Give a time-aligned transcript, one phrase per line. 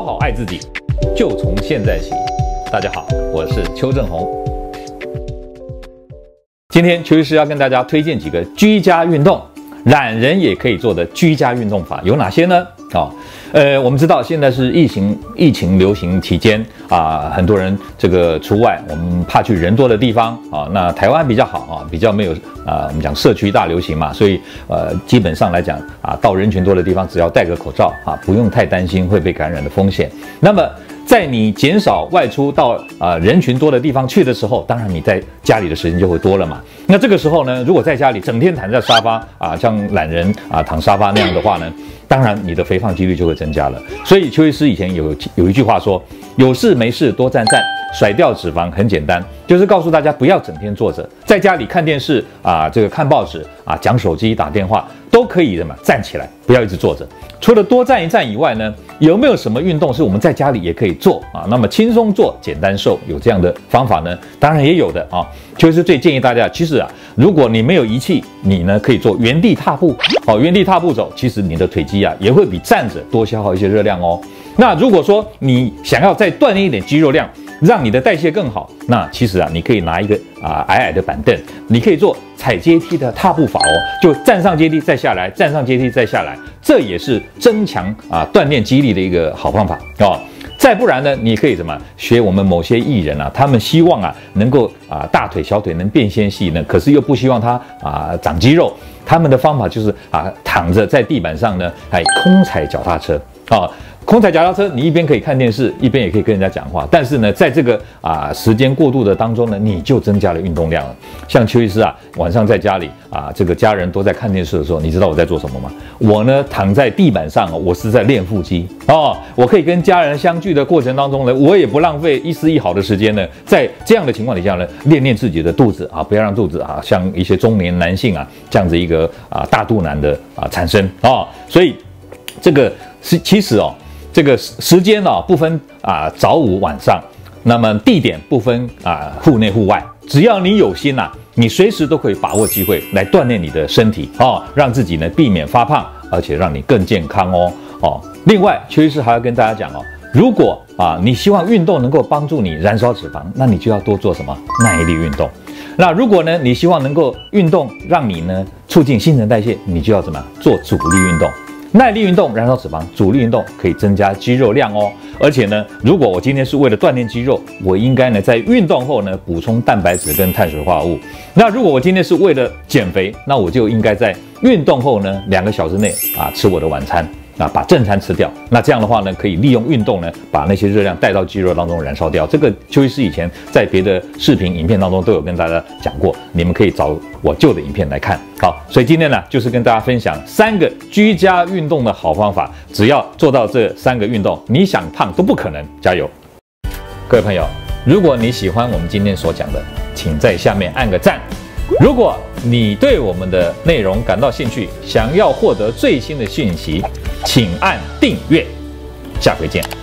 [0.00, 0.58] 好好爱自己，
[1.14, 2.10] 就从现在起。
[2.72, 4.26] 大家好，我是邱正红。
[6.70, 9.42] 今天邱医师要跟大家推荐几个居家运动，
[9.84, 12.66] 懒人也可以做的居家运动法有哪些呢？
[12.92, 13.08] 啊、
[13.52, 20.68] 呃，我们知道现在是疫情疫情流行期间啊，很多人这个出外，我们怕去人多的地方啊。
[20.72, 22.32] 那台湾比较好啊，比较没有
[22.66, 30.10] 啊，我们讲社区大流行嘛，所以呃，基本上来讲啊，到人群多的地方，只要戴个口罩啊，不用太担心会被感染的风险。
[30.40, 30.62] 那么
[31.10, 36.60] 在你减少外出到啊人群多的地方去的时候，当然你在家里的时间就会多了嘛。
[36.86, 41.66] 那这个时候呢，如果在家里整天躺在沙发啊，像懒人啊躺沙发那样的话呢，
[42.06, 43.82] 当然你的肥胖几率就会增加了。
[44.04, 46.00] 所以邱医师以前有有一句话说：
[46.36, 47.60] 有事没事多站站，
[47.92, 57.06] 甩掉脂肪很简单，就是告诉大家不要整天坐着，在家里看电视啊，这个看报纸啊，讲手机打电话都可以的嘛，站起来不要一直坐着。
[57.40, 61.46] 除了多站一站以外呢，有没有什么运动是我们在家里也可以做啊？
[61.48, 64.16] 那么轻松做，简单瘦，有这样的方法呢？
[64.38, 65.26] 当然也有的啊。
[65.56, 69.94] 就是最建议大家，其实啊，如果你没有仪器，你呢可以做原地踏步。
[70.26, 74.20] 哦，原地踏步走，其实你的腿肌啊也会比站着多消耗一些热量哦。
[74.56, 77.28] 那如果说你想要再锻炼一点肌肉量，
[77.60, 81.36] 让你的代谢更好，那其实啊，你可以拿一个啊矮矮的板凳，
[81.68, 90.18] 你可以做踩阶梯的踏步法哦，就站上阶梯再下来，站上阶梯再下来，这也是增强啊锻炼肌力的一个好方法哦。
[90.56, 98.74] 再不然呢，你可以什么学我们某些艺人啊，他们希望啊能够啊大腿小腿能变纤细呢，可是又不希望他啊长肌肉，
[99.04, 103.70] 他们的方法就是啊躺着在地板上呢，哎空踩脚踏车啊。
[104.10, 106.84] 空踩脚踏车，你一边可以看电视，一边也可以跟人家讲话。
[106.90, 110.96] 但是呢，在这个啊时间过渡的当中呢，你就增加了运动量了。
[111.28, 115.70] 像邱医师啊，晚上在家里啊，这个家人都在看电视的时候，你知道我在做什么吗？
[115.98, 119.16] 我呢躺在地板上，我是在练腹肌哦。
[119.36, 131.28] 我可以跟家人相聚的过程当中呢，我也不浪费一丝一毫的时间呢，在这样的情况底下呢，练练自己的肚子啊，不要让肚子啊像一些中年男性啊这样子一个啊大肚腩的啊产生啊、哦。
[131.46, 131.76] 所以
[132.40, 133.72] 这个是其实哦。
[134.12, 137.00] 这个时间呢，不分啊早午晚上，
[137.44, 148.00] 那么地点不分啊户内户外，只要你有心呐，你随时都可以把握机会来锻炼你的身体哦，让自己呢避免发胖，而且让你更健康哦哦。
[148.24, 149.80] 另外，邱医师还要跟大家讲哦，
[150.12, 155.30] 如果啊你希望运动能够帮助你燃烧脂肪，那你就要多做什么耐力运动。
[155.76, 161.30] 那如果呢你希望能够运动让你呢促进新陈代谢，你就要怎么做阻力运动。
[161.72, 164.90] 耐力运动燃烧脂肪，阻力运动可以增加肌肉量哦。
[165.20, 170.98] 而且呢，如果我今天是为了锻炼肌肉，我应该呢在运动后呢补充蛋白质跟碳水化合物。
[171.32, 177.08] 那如果我今天是为了减肥，那我就应该在运动后呢两个小时内啊吃我的晚餐。
[177.40, 182.26] 啊，把正餐吃掉，那这样的话呢，可以利用运动呢，把那些热量带到肌肉当中燃烧掉。
[182.26, 188.20] 这个邱医师以前在别的视频影片当中都有跟大家讲过，你们可以找我旧的影片来看。
[188.38, 195.64] 好，所以今天呢，就是跟大家分享三个居家运动的好方法，只要做到这三个运动，你想胖都不可能。
[195.80, 196.08] 加油！
[197.08, 197.44] 各位朋友，
[197.86, 199.62] 如果你喜欢我们今天所讲的，
[199.94, 201.18] 请在下面按个赞。
[201.80, 206.82] 如果你对我们的内容感到兴趣，想要获得最新的讯息，
[207.24, 208.46] 请按订阅。
[209.20, 209.79] 下回见。